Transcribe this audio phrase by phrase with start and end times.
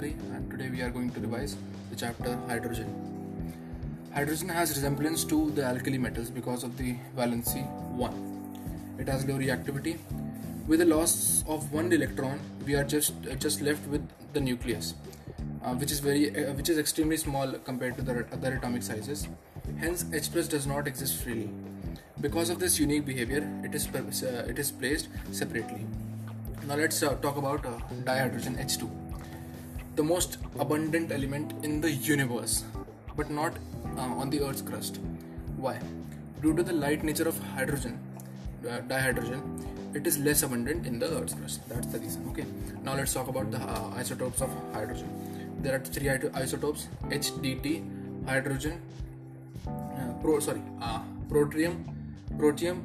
[0.00, 1.56] Chaudhary and today we are going to revise
[1.90, 2.88] the chapter hydrogen.
[4.14, 7.64] Hydrogen has resemblance to the alkali metals because of the valency
[7.96, 8.96] 1.
[8.98, 9.98] It has low reactivity.
[10.66, 14.94] With the loss of one electron, we are just uh, just left with the nucleus,
[15.64, 19.26] uh, which is very uh, which is extremely small compared to the other atomic sizes.
[19.78, 21.50] Hence, H plus does not exist freely.
[22.20, 25.84] Because of this unique behavior, it is uh, it is placed separately.
[26.68, 28.88] Now let's uh, talk about uh, dihydrogen H2,
[29.96, 32.64] the most abundant element in the universe,
[33.16, 33.52] but not
[33.96, 35.00] uh, on the Earth's crust.
[35.56, 35.78] Why?
[36.42, 37.98] Due to the light nature of hydrogen,
[38.68, 39.42] uh, dihydrogen,
[39.94, 41.68] it is less abundant in the Earth's crust.
[41.68, 42.26] That's the reason.
[42.30, 42.46] Okay.
[42.82, 45.08] Now let's talk about the uh, isotopes of hydrogen.
[45.60, 48.80] There are three isotopes: HDT, hydrogen,
[49.66, 50.62] uh, pro sorry,
[51.28, 51.84] protium,
[52.36, 52.82] protium,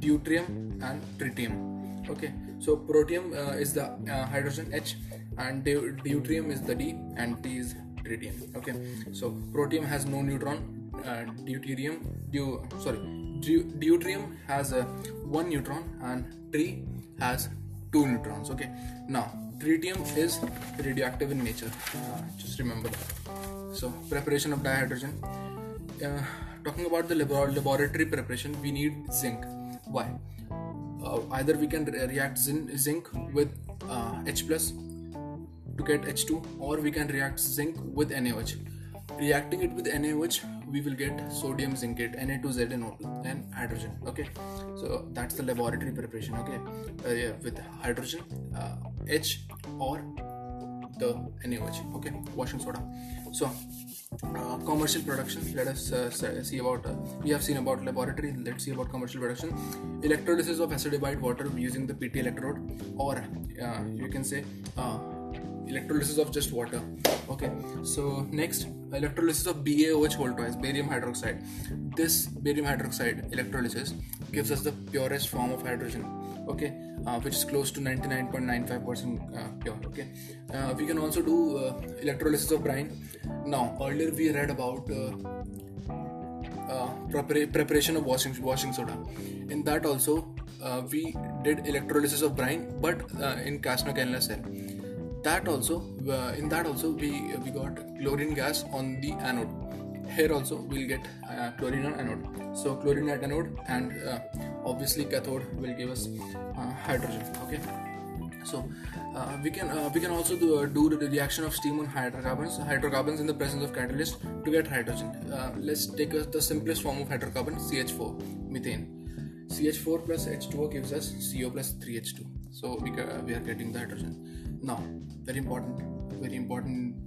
[0.00, 1.74] deuterium, and tritium
[2.08, 4.96] okay so protium uh, is the uh, hydrogen h
[5.38, 8.74] and de- deuterium is the d and t is tritium okay.
[9.12, 11.96] So protium has no neutron uh, deuterium
[12.30, 12.98] dew, sorry
[13.40, 14.82] de- deuterium has a
[15.38, 16.84] one neutron and tree
[17.18, 17.48] has
[17.92, 18.50] two neutrons.
[18.50, 18.70] Okay.
[19.08, 20.40] Now tritium is
[20.78, 21.70] radioactive in nature.
[21.94, 23.76] Uh, just remember that.
[23.76, 25.12] So preparation of dihydrogen.
[26.04, 26.22] Uh,
[26.64, 29.44] talking about the laboratory preparation we need zinc.
[29.86, 30.08] Why?
[31.04, 33.52] Uh, either we can re- react zin- zinc with
[33.88, 34.72] uh, H plus
[35.76, 38.56] to get H2 or we can react zinc with NaOH.
[39.18, 43.92] Reacting it with NaOH, we will get sodium zincate Na2ZnO2 and hydrogen.
[44.06, 44.28] Okay,
[44.76, 46.34] so that's the laboratory preparation.
[46.36, 46.58] Okay,
[47.06, 48.22] uh, yeah, with hydrogen,
[48.56, 49.44] uh, H
[49.78, 50.02] or
[50.98, 51.14] the
[51.46, 51.94] NaOH.
[51.96, 52.82] Okay, washing soda.
[53.32, 53.50] So
[54.22, 56.10] uh, commercial production let us uh,
[56.42, 59.52] see about uh, we have seen about laboratory let's see about commercial production
[60.02, 62.58] electrolysis of acidified water using the pt electrode
[62.96, 64.44] or uh, you can say
[64.76, 64.98] uh,
[65.68, 66.80] electrolysis of just water.
[67.28, 67.50] Okay
[67.82, 71.42] so next electrolysis of BaOH whole twice barium hydroxide.
[71.96, 73.94] This barium hydroxide electrolysis
[74.32, 76.04] gives us the purest form of hydrogen
[76.48, 76.72] okay
[77.06, 80.06] uh, which is close to 99.95% uh, pure okay.
[80.52, 82.90] Uh, we can also do uh, electrolysis of brine.
[83.46, 85.12] Now earlier we read about uh,
[86.70, 86.88] uh,
[87.52, 88.96] preparation of washing washing soda.
[89.50, 90.28] In that also
[90.90, 93.00] we did electrolysis of brine but
[93.44, 94.40] in Castner-Kellner cell
[95.24, 95.82] that also
[96.38, 97.10] in that also we
[97.44, 99.52] we got chlorine gas on the anode.
[100.16, 102.56] Here also we'll get uh, chlorine on anode.
[102.56, 104.18] So chlorine at anode and uh,
[104.64, 106.08] obviously cathode will give us
[106.58, 107.60] uh, hydrogen okay?
[108.44, 108.68] So
[109.16, 112.58] uh, we can uh, we can also do, do, the reaction of steam on hydrocarbons
[112.58, 115.10] hydrocarbons in the presence of catalyst to get hydrogen.
[115.58, 118.84] Let's take the simplest form of hydrocarbon ch4 methane.
[119.48, 124.43] Ch4 plus h2o gives us co plus 3h2 so we, we are getting the hydrogen
[124.72, 124.80] now
[125.30, 125.82] very important
[126.20, 127.04] very important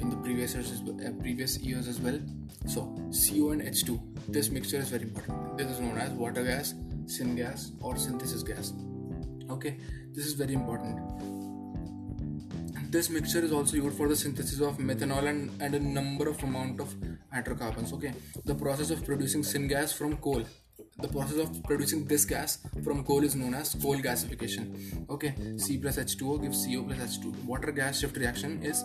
[0.00, 2.18] in the previous years, uh, previous years as well.
[2.66, 4.00] So CO and H2.
[4.28, 5.58] This mixture is very important.
[5.58, 6.74] This is known as water gas,
[7.06, 8.72] syngas, or synthesis gas.
[9.50, 9.78] Okay,
[10.12, 10.98] this is very important.
[12.90, 16.42] This mixture is also used for the synthesis of methanol and, and a number of
[16.42, 16.94] amount of
[17.32, 17.92] hydrocarbons.
[17.92, 18.12] Okay,
[18.44, 20.44] the process of producing syngas from coal
[20.98, 25.08] the process of producing this gas from coal is known as coal gasification.
[25.10, 28.84] Okay c plus h2o gives co plus h2 water gas shift reaction is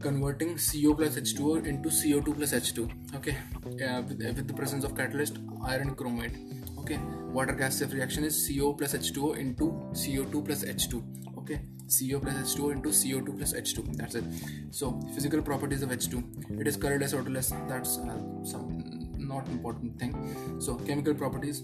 [0.00, 3.36] converting CO plus H2O into CO2 plus H2 okay
[3.84, 6.36] uh, with, uh, with the presence of catalyst iron chromate.
[6.78, 6.98] Okay
[7.32, 11.02] water gas shift reaction is CO plus H2O into CO2 plus H2
[11.38, 14.24] okay CO plus H2 into CO2 plus H2 that's it.
[14.70, 18.77] So physical properties of H2 it is colorless odorless that's uh, some
[19.34, 20.16] not important thing
[20.58, 21.62] so chemical properties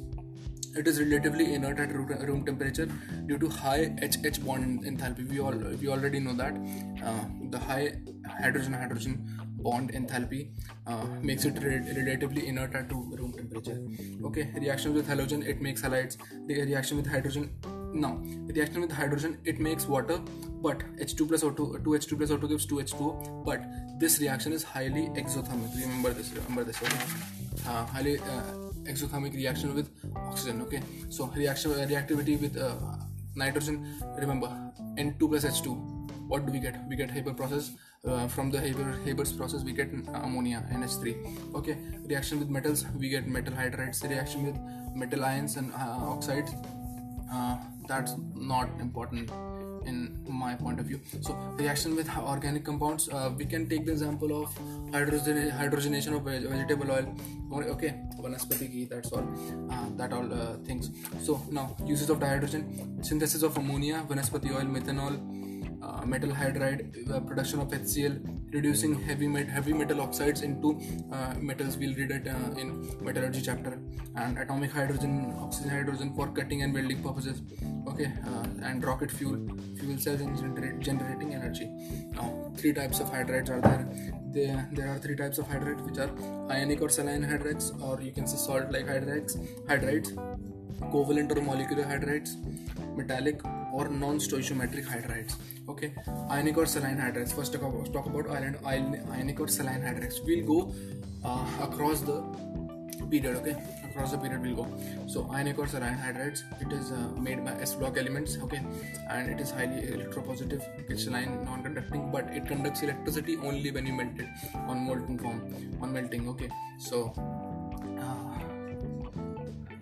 [0.77, 2.87] it is relatively inert at room temperature
[3.27, 5.29] due to high HH bond enthalpy.
[5.29, 6.57] We all we already know that
[7.05, 7.95] uh, the high
[8.27, 9.15] hydrogen hydrogen
[9.59, 10.49] bond enthalpy
[10.87, 13.79] uh, makes it re- relatively inert at room temperature.
[14.25, 16.17] Okay, reaction with halogen it makes halides.
[16.49, 17.51] The reaction with hydrogen
[17.95, 20.19] now reaction with hydrogen it makes water,
[20.61, 23.45] but H2 plus O2 2H2 plus O2 gives 2H2O.
[23.45, 23.63] But
[24.01, 25.81] this reaction is highly exothermic.
[25.81, 26.33] Remember this.
[26.33, 26.83] Remember this.
[26.83, 27.44] Okay?
[27.67, 28.19] Uh, highly
[28.85, 30.83] exothermic reaction with oxygen okay?
[31.09, 32.75] So reaction reactivity with uh,
[33.35, 34.49] nitrogen remember
[34.99, 36.77] n2 plus h2 what do we get?
[36.89, 37.73] We get haber process
[38.07, 39.91] uh, from the haber haber's process we get
[40.23, 41.77] ammonia nh3 okay?
[42.07, 44.03] Reaction with metals we get metal hydrides.
[44.09, 44.57] Reaction with
[44.95, 46.53] metal ions and uh, oxides
[47.87, 49.31] that's not important
[49.87, 51.01] in my point of view.
[51.21, 54.59] So reaction with organic compounds uh, we can take the example of
[54.93, 57.07] hydrogen hydrogenation of vegetable oil.
[57.77, 57.95] Okay
[58.25, 59.27] vanaspati ghee that's all.
[59.71, 60.91] Uh, that all uh, things.
[61.23, 65.17] So now uses of dihydrogen synthesis of ammonia vanaspati oil methanol
[65.85, 68.15] uh, metal hydride, production of HCl,
[68.53, 70.81] reducing heavy met- heavy metal oxides into
[71.13, 71.77] uh, metals.
[71.77, 72.69] We'll read it uh, in
[73.01, 73.79] metallurgy chapter.
[74.17, 77.43] And atomic hydrogen, oxygen hydrogen for cutting and welding purposes.
[77.89, 79.37] Okay, uh, and rocket fuel,
[79.79, 81.69] fuel cells and gener- generating energy.
[82.13, 83.89] Now, three types of hydrides are there.
[84.33, 86.11] There, there are three types of hydrides, which are
[86.51, 89.37] ionic or saline hydrides, or you can say salt-like hydrides.
[89.69, 90.15] Hydrides,
[90.95, 92.35] covalent or molecular hydrides,
[92.97, 93.43] metallic
[93.75, 95.37] or non-stoichiometric hydrides.
[95.69, 95.93] Okay,
[96.31, 97.35] ionic or saline hydrides.
[97.35, 100.19] First, talk about, talk about ion, ion, ionic or saline hydrides.
[100.25, 100.75] We'll go
[101.25, 102.19] uh, across the
[103.11, 103.37] period.
[103.37, 103.57] Okay,
[103.91, 104.67] across the period we'll go.
[105.09, 106.43] So, ionic or saline hydrides.
[106.61, 108.37] It is uh, made by S block elements.
[108.47, 108.61] Okay,
[109.11, 114.19] and it is highly electropositive, crystalline, non-conducting, but it conducts electricity only when you melt
[114.19, 114.29] it
[114.69, 115.43] on molten form,
[115.81, 116.29] on melting.
[116.29, 117.13] Okay, so.
[117.99, 118.41] Uh,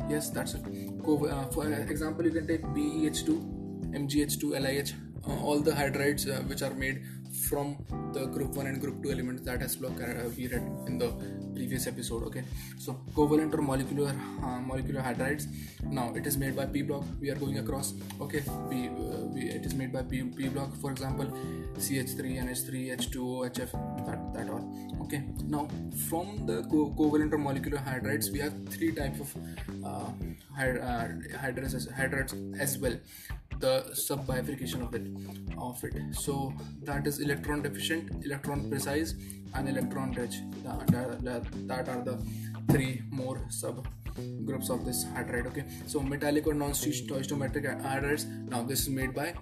[0.09, 0.62] yes that's it
[1.09, 3.62] uh, for example you can take BeH2
[3.93, 4.93] MgH2 LiH
[5.29, 7.03] uh, all the hydrides uh, which are made
[7.49, 7.77] from
[8.12, 11.11] the group 1 and group 2 elements that has block uh, we read in the
[11.55, 12.44] previous episode okay?
[12.79, 15.47] So covalent or molecular uh, molecular hydrides.
[15.83, 17.05] Now it is made by p block.
[17.21, 18.43] We are going across okay?
[18.49, 21.27] Uh, we, it is made by p, p block for example
[21.79, 23.73] ch3 nh3 h2o hf
[24.06, 24.65] that that all
[25.03, 25.23] okay?
[25.47, 25.69] Now
[26.09, 29.37] from the co- covalent or molecular hydrides we have three types of
[29.85, 30.11] uh,
[30.59, 32.97] hydrides, hydrides as well
[33.64, 35.06] the sub bifurcation of it
[35.59, 35.94] of it.
[36.25, 39.14] So that is electron deficient electron precise
[39.55, 40.37] and electron rich.
[40.64, 42.17] That, are the
[42.70, 43.87] three more sub
[44.44, 45.64] groups of this hydride okay?
[45.87, 49.35] So metallic or non-stoichiometric hydrides now this is made by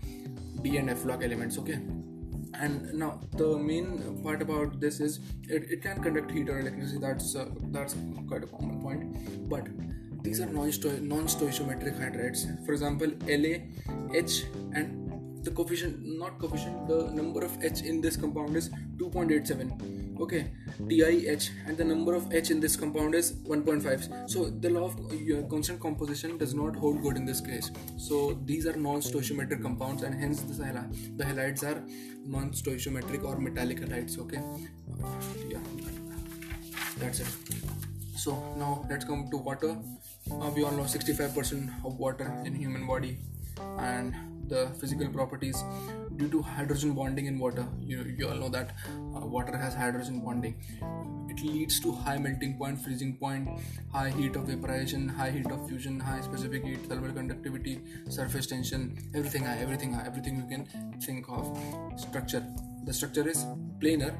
[0.62, 1.80] d and f block elements okay?
[2.62, 6.98] And now the main part about this is it, it can conduct heat or electricity.
[7.00, 7.46] That's uh,
[7.76, 7.96] that's
[8.28, 9.48] quite a common point.
[9.48, 9.68] But
[10.22, 13.10] these are non-sto- non-stoichiometric hydrides for example
[13.42, 13.54] la
[14.24, 20.20] h and the coefficient not coefficient the number of h in this compound is 2.87
[20.24, 20.42] okay
[20.88, 24.96] TiH and the number of H in this compound is 1.5 so the law of
[25.48, 27.70] constant composition does not hold good in this case.
[27.96, 31.82] So these are non-stoichiometric compounds and hence the, hal- the halides are
[32.26, 34.40] non-stoichiometric or metallic halides okay?
[35.48, 35.58] Yeah
[36.98, 37.69] that's it
[38.20, 39.76] so now let's come to water.
[40.30, 43.18] Uh, we all know 65% of water in human body
[43.78, 44.14] and
[44.48, 45.62] the physical properties
[46.16, 47.66] due to hydrogen bonding in water.
[47.80, 48.74] You, you all know that
[49.16, 50.54] uh, water has hydrogen bonding.
[51.30, 53.48] It leads to high melting point freezing point
[53.92, 58.98] high heat of vaporization high heat of fusion high specific heat thermal conductivity surface tension
[59.14, 60.66] everything high everything high everything you can
[61.00, 61.56] think of
[61.96, 62.44] structure
[62.84, 63.44] the structure is
[63.80, 64.14] planar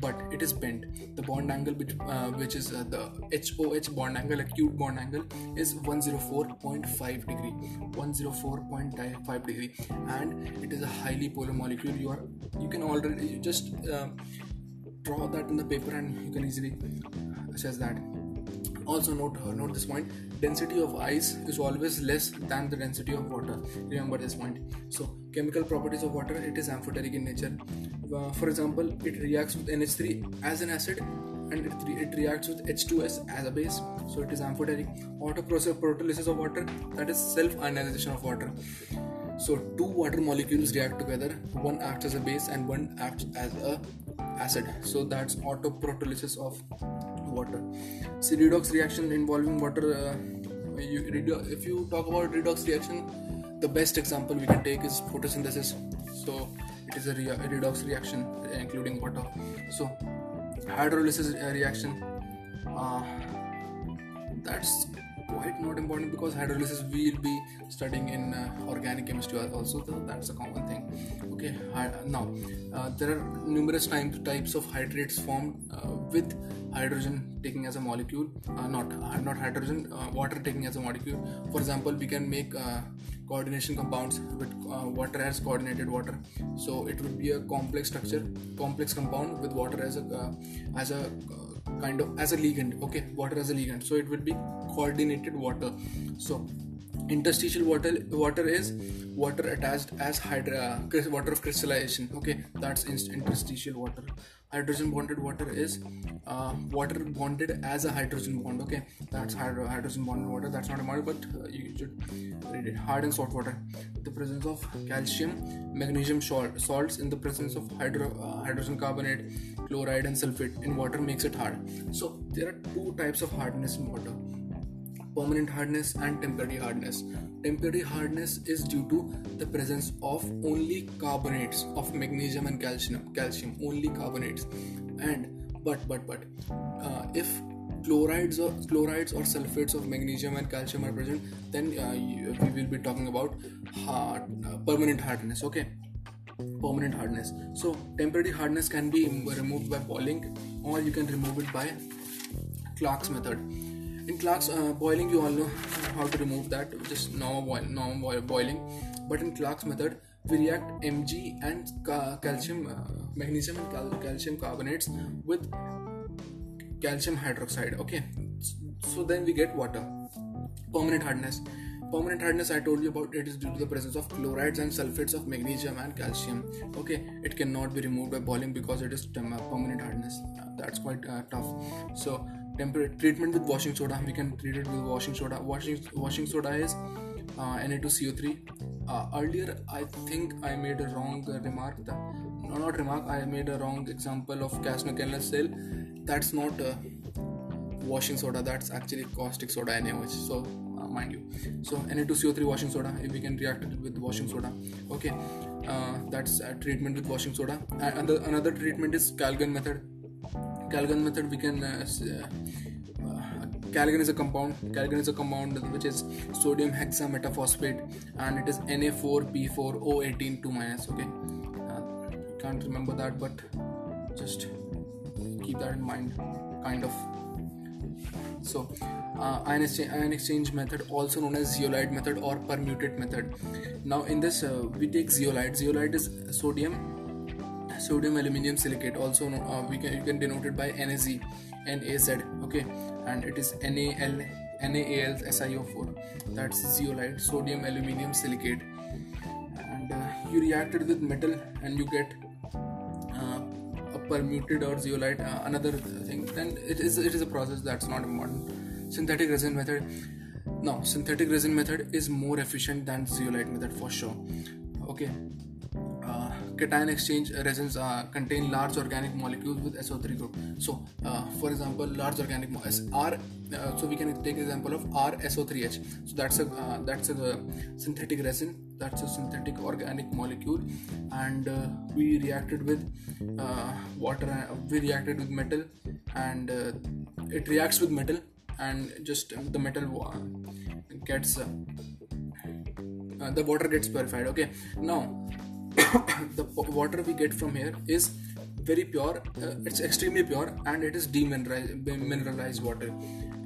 [0.00, 1.16] but it is bent.
[1.16, 5.24] The bond angle which, uh, which is uh, the HOH bond angle acute bond angle
[5.56, 7.54] is 104.5 degree.
[7.92, 9.74] 104.5 degree.
[10.08, 11.94] And it is a highly polar molecule.
[11.94, 12.22] You are
[12.60, 14.08] you can already you just uh,
[15.02, 16.74] draw that in the paper and you can easily
[17.54, 17.96] assess that
[18.86, 20.10] also note uh, note this point.
[20.40, 23.58] Density of ice is always less than the density of water.
[23.76, 24.58] Remember this point.
[24.88, 27.56] So chemical properties of water it is amphoteric in nature.
[28.14, 32.48] Uh, for example it reacts with nh3 as an acid and it, re- it reacts
[32.48, 33.80] with h2s as a base.
[34.12, 34.86] So it is amphoteric.
[35.20, 38.52] Autoprotolysis of water that is self ionization of water.
[39.38, 41.30] So two water molecules react together.
[41.52, 43.80] One acts as a base and one acts as a
[44.38, 44.66] acid.
[44.82, 46.62] So that's autoprotolysis of
[47.38, 47.62] water.
[48.20, 50.16] See redox reaction involving water uh,
[50.80, 53.06] you, if you talk about redox reaction
[53.60, 55.74] the best example we can take is photosynthesis.
[56.24, 56.48] So
[56.88, 59.24] it is a, rea- a redox reaction including water.
[59.70, 59.90] So
[60.66, 62.02] hydrolysis uh, reaction
[62.66, 63.02] uh,
[64.42, 64.86] that's
[65.28, 70.02] quite not important because hydrolysis we will be studying in uh, organic chemistry also so
[70.06, 70.82] that's a common thing.
[71.32, 71.54] Okay
[72.06, 72.28] now
[72.74, 76.34] uh, there are numerous types types of hydrates formed uh, with
[76.72, 80.80] hydrogen taking as a molecule uh, not uh, not hydrogen uh, water taking as a
[80.80, 81.20] molecule.
[81.52, 82.52] For example we can make
[83.28, 84.52] coordination compounds with
[84.98, 86.16] water as coordinated water.
[86.56, 88.24] So it would be a complex structure
[88.56, 90.36] complex compound with water as a
[90.76, 91.10] as a
[91.80, 93.82] kind of as a ligand okay water as a ligand.
[93.82, 94.32] So it would be
[94.74, 95.72] coordinated water.
[96.18, 96.46] So
[97.08, 98.72] interstitial water water is
[99.14, 100.80] water attached as hydra
[101.10, 102.44] water of crystallization okay?
[102.54, 104.02] That's interstitial water.
[104.52, 105.80] Hydrogen bonded water is
[106.26, 108.82] uh, water bonded as a hydrogen bond okay?
[109.10, 110.48] That's hydro- hydrogen bonded water.
[110.48, 111.94] That's not a model but uh, you should
[112.50, 112.76] read it.
[112.76, 113.58] Hard and salt water.
[114.02, 115.32] The presence of calcium
[115.76, 119.32] magnesium salt, salts in the presence of hydro, uh, hydrogen carbonate
[119.68, 121.58] chloride and sulfate in water makes it hard.
[121.94, 124.12] So there are two types of hardness in water
[125.16, 127.02] permanent hardness and temporary hardness.
[127.42, 133.56] Temporary hardness is due to the presence of only carbonates of magnesium and calcium calcium
[133.64, 134.44] only carbonates.
[135.00, 135.32] And
[135.64, 137.28] but but but uh, if
[137.84, 141.92] chlorides or chlorides or sulfates of magnesium and calcium are present then uh,
[142.44, 143.34] we will be talking about
[143.84, 145.68] hard, uh, permanent hardness okay
[146.38, 147.32] permanent hardness.
[147.54, 151.72] So temporary hardness can be removed by boiling or you can remove it by
[152.78, 153.38] Clark's method.
[153.38, 155.50] In Clark's uh, boiling you all know
[155.94, 158.60] how to remove that just normal, boil, normal boiling.
[159.08, 164.36] But in Clark's method we react Mg and ca- calcium uh, magnesium and cal- calcium
[164.38, 164.88] carbonates
[165.24, 165.50] with
[166.82, 168.04] calcium hydroxide okay?
[168.94, 169.84] So then we get water.
[170.72, 171.40] Permanent hardness
[171.92, 174.72] permanent hardness i told you about it is due to the presence of chlorides and
[174.72, 176.44] sulfates of magnesium and calcium.
[176.76, 180.20] Okay it cannot be removed by boiling because it is permanent hardness.
[180.40, 181.46] Uh, that's quite uh, tough.
[181.94, 182.26] So
[182.58, 185.40] temporary treatment with washing soda we can treat it with washing soda.
[185.40, 186.74] Washing washing soda is
[187.38, 188.36] uh, na2co3
[188.88, 191.84] uh, earlier i think i made a wrong remark.
[191.84, 191.98] That,
[192.48, 195.48] no not remark i made a wrong example of Castner cell.
[196.04, 196.74] That's not uh,
[197.86, 200.38] washing soda that's actually caustic soda NaOH so
[200.80, 201.22] uh, mind you
[201.62, 204.52] so Na2CO3 washing soda if we can react it with washing soda
[204.90, 205.12] okay
[205.68, 209.80] uh, that's a treatment with washing soda and another treatment is Calgon method
[210.74, 212.26] Calgon method we can uh, uh,
[213.76, 214.54] Calgon is a compound.
[214.74, 216.02] Calgon is a compound which is
[216.32, 217.80] sodium hexametaphosphate
[218.18, 220.88] and it is Na4P4O18 2 minus.
[220.88, 221.06] Okay,
[221.68, 221.82] uh,
[222.40, 223.32] can't remember that, but
[224.16, 224.46] just
[225.44, 226.14] keep that in mind
[226.64, 226.92] kind of
[228.46, 228.68] so
[229.18, 233.34] uh, ion, exchange, ion, exchange, method also known as zeolite method or permutit method.
[233.84, 235.56] Now in this uh, we take zeolite.
[235.56, 236.92] Zeolite is sodium
[237.78, 241.18] sodium aluminium silicate also uh, we can you can denote it by NAZ
[241.66, 242.08] NAZ
[242.44, 242.64] okay?
[243.06, 244.20] And it is NaL
[244.62, 245.94] NaAlSiO4
[246.34, 248.60] that's zeolite sodium aluminium silicate.
[249.58, 252.14] And uh, you react it with metal and you get
[254.08, 256.26] permutit or zeolite uh, another thing.
[256.26, 258.92] Then it is it is a process that's not important.
[258.92, 259.84] Synthetic resin method
[260.62, 264.16] now synthetic resin method is more efficient than zeolite method for sure.
[264.88, 265.10] Okay
[266.58, 270.36] cation exchange resins uh, contain large organic molecules with SO3 group.
[270.58, 273.18] So, uh, for example, large organic mo- R.
[273.54, 276.08] Uh, so we can take example of RSO3H.
[276.08, 277.40] So that's a uh, that's a
[277.76, 278.56] synthetic resin.
[278.78, 280.60] That's a synthetic organic molecule,
[281.12, 282.82] and uh, we reacted with
[283.98, 284.48] water.
[284.68, 285.64] we reacted with metal,
[286.14, 286.50] and
[287.30, 288.18] it reacts with metal,
[288.58, 289.84] and just the metal
[291.04, 291.38] gets.
[293.36, 294.98] the water gets purified okay now
[296.36, 296.44] the
[296.80, 298.10] water we get from here is
[298.70, 302.92] very pure uh, it's extremely pure and it is demineralized water.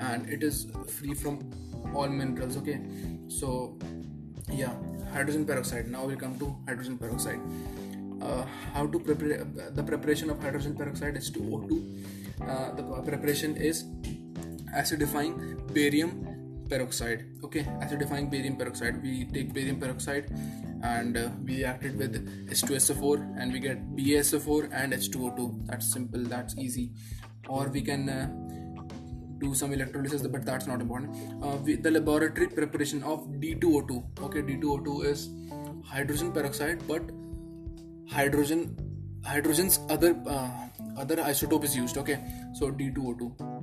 [0.00, 1.50] And it is free from
[1.94, 2.80] all minerals okay?
[3.28, 3.78] So
[4.50, 4.72] yeah
[5.12, 5.90] hydrogen peroxide.
[5.90, 7.40] Now we come to hydrogen peroxide.
[8.22, 8.44] Uh,
[8.74, 9.44] how to prepare
[9.74, 11.70] the preparation of hydrogen peroxide is 2O2
[12.46, 13.84] uh, the preparation is
[14.76, 15.34] acidifying
[15.72, 16.10] barium
[16.68, 17.64] peroxide okay?
[17.82, 19.02] Acidifying barium peroxide.
[19.02, 20.30] We take barium peroxide
[20.82, 26.56] and uh, we reacted with H2SO4 and we get BaSO4 and H2O2 that's simple that's
[26.56, 26.92] easy.
[27.48, 28.28] Or we can uh,
[29.38, 31.16] do some electrolysis but that's not important.
[31.42, 35.28] Uh, we, the laboratory preparation of D2O2 okay D2O2 is
[35.84, 37.02] hydrogen peroxide but
[38.08, 38.76] hydrogen
[39.24, 40.50] hydrogen's other uh,
[40.98, 41.98] other isotope is used.
[41.98, 42.18] Okay
[42.54, 43.60] so D2O2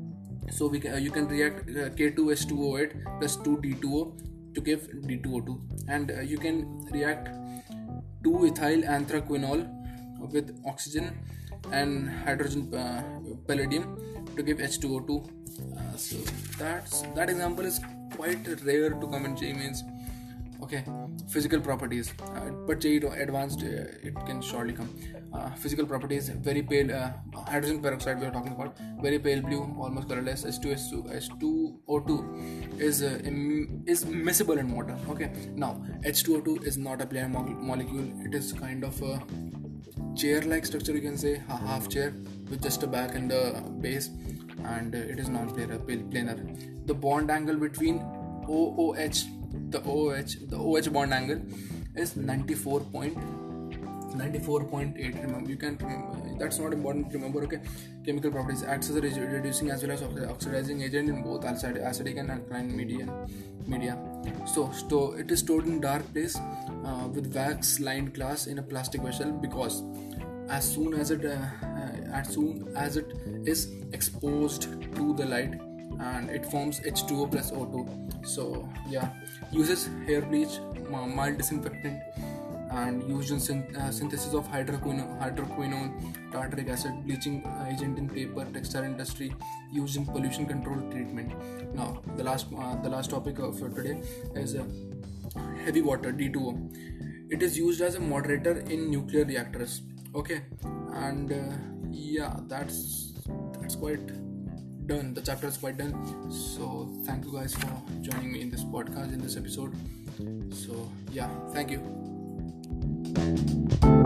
[0.51, 6.11] so we can, uh, you can react uh, K2H2O8 plus 2D2O to give D2O2 and
[6.11, 6.57] uh, you can
[6.91, 7.29] react
[8.23, 9.65] 2-ethyl anthraquinol
[10.35, 11.11] with oxygen
[11.71, 13.03] and hydrogen uh,
[13.47, 13.85] palladium
[14.35, 15.37] to give H2O2
[15.77, 16.17] uh, so
[16.57, 17.79] that's that example is
[18.15, 19.83] quite rare to come in JEE Mains.
[20.63, 20.83] Okay
[21.29, 22.13] physical properties.
[22.21, 24.89] Uh, but JEE advanced uh, it can surely come
[25.33, 27.11] uh, physical properties very pale uh,
[27.49, 28.77] hydrogen peroxide we are talking about.
[29.01, 30.43] Very pale blue almost colorless.
[30.43, 33.19] H2SO, H2O2 is uh,
[33.85, 35.31] is miscible in water okay?
[35.55, 38.09] Now H2O2 is not a planar mo- molecule.
[38.25, 39.21] It is kind of a
[40.15, 42.13] chair like structure you can say a half chair
[42.49, 44.09] with just a back and a base
[44.65, 45.79] and uh, it is non-planar
[46.11, 46.87] planar.
[46.87, 47.99] The bond angle between
[48.49, 49.25] OOH
[49.69, 51.41] the OH the OH bond angle
[51.95, 53.17] is 94 point
[54.15, 55.77] 94.8 remember you can
[56.39, 57.59] that's not important remember okay?
[58.05, 62.31] Chemical properties acts as a reducing as well as oxidizing agent in both acidic and
[62.31, 63.07] alkaline media
[63.67, 63.97] media.
[64.45, 68.63] So, so it is stored in dark place uh, with wax lined glass in a
[68.63, 69.83] plastic vessel because
[70.49, 71.37] as soon as it uh,
[72.13, 73.13] as soon as it
[73.45, 74.63] is exposed
[74.95, 75.59] to the light
[75.99, 78.25] and it forms H2O plus O2.
[78.25, 79.09] So yeah,
[79.51, 80.59] uses hair bleach,
[80.89, 82.01] mild disinfectant,
[82.71, 88.83] and used in uh, synthesis of hydroquinone, hydroquinone, tartaric acid, bleaching agent in paper, textile
[88.83, 89.33] industry,
[89.71, 91.31] used in pollution control treatment.
[91.73, 94.01] Now the last uh, the last topic for today
[94.35, 94.65] is uh,
[95.63, 97.31] heavy water D2O.
[97.31, 99.81] It is used as a moderator in nuclear reactors.
[100.15, 100.41] Okay,
[100.93, 101.31] and
[101.91, 103.13] yeah, that's
[103.59, 104.07] that's quite
[104.87, 105.13] done.
[105.13, 106.31] The chapter is quite done.
[106.31, 109.75] So thank you guys for joining me in this podcast in this episode.
[110.53, 112.16] So yeah, thank you.
[113.15, 113.96] Música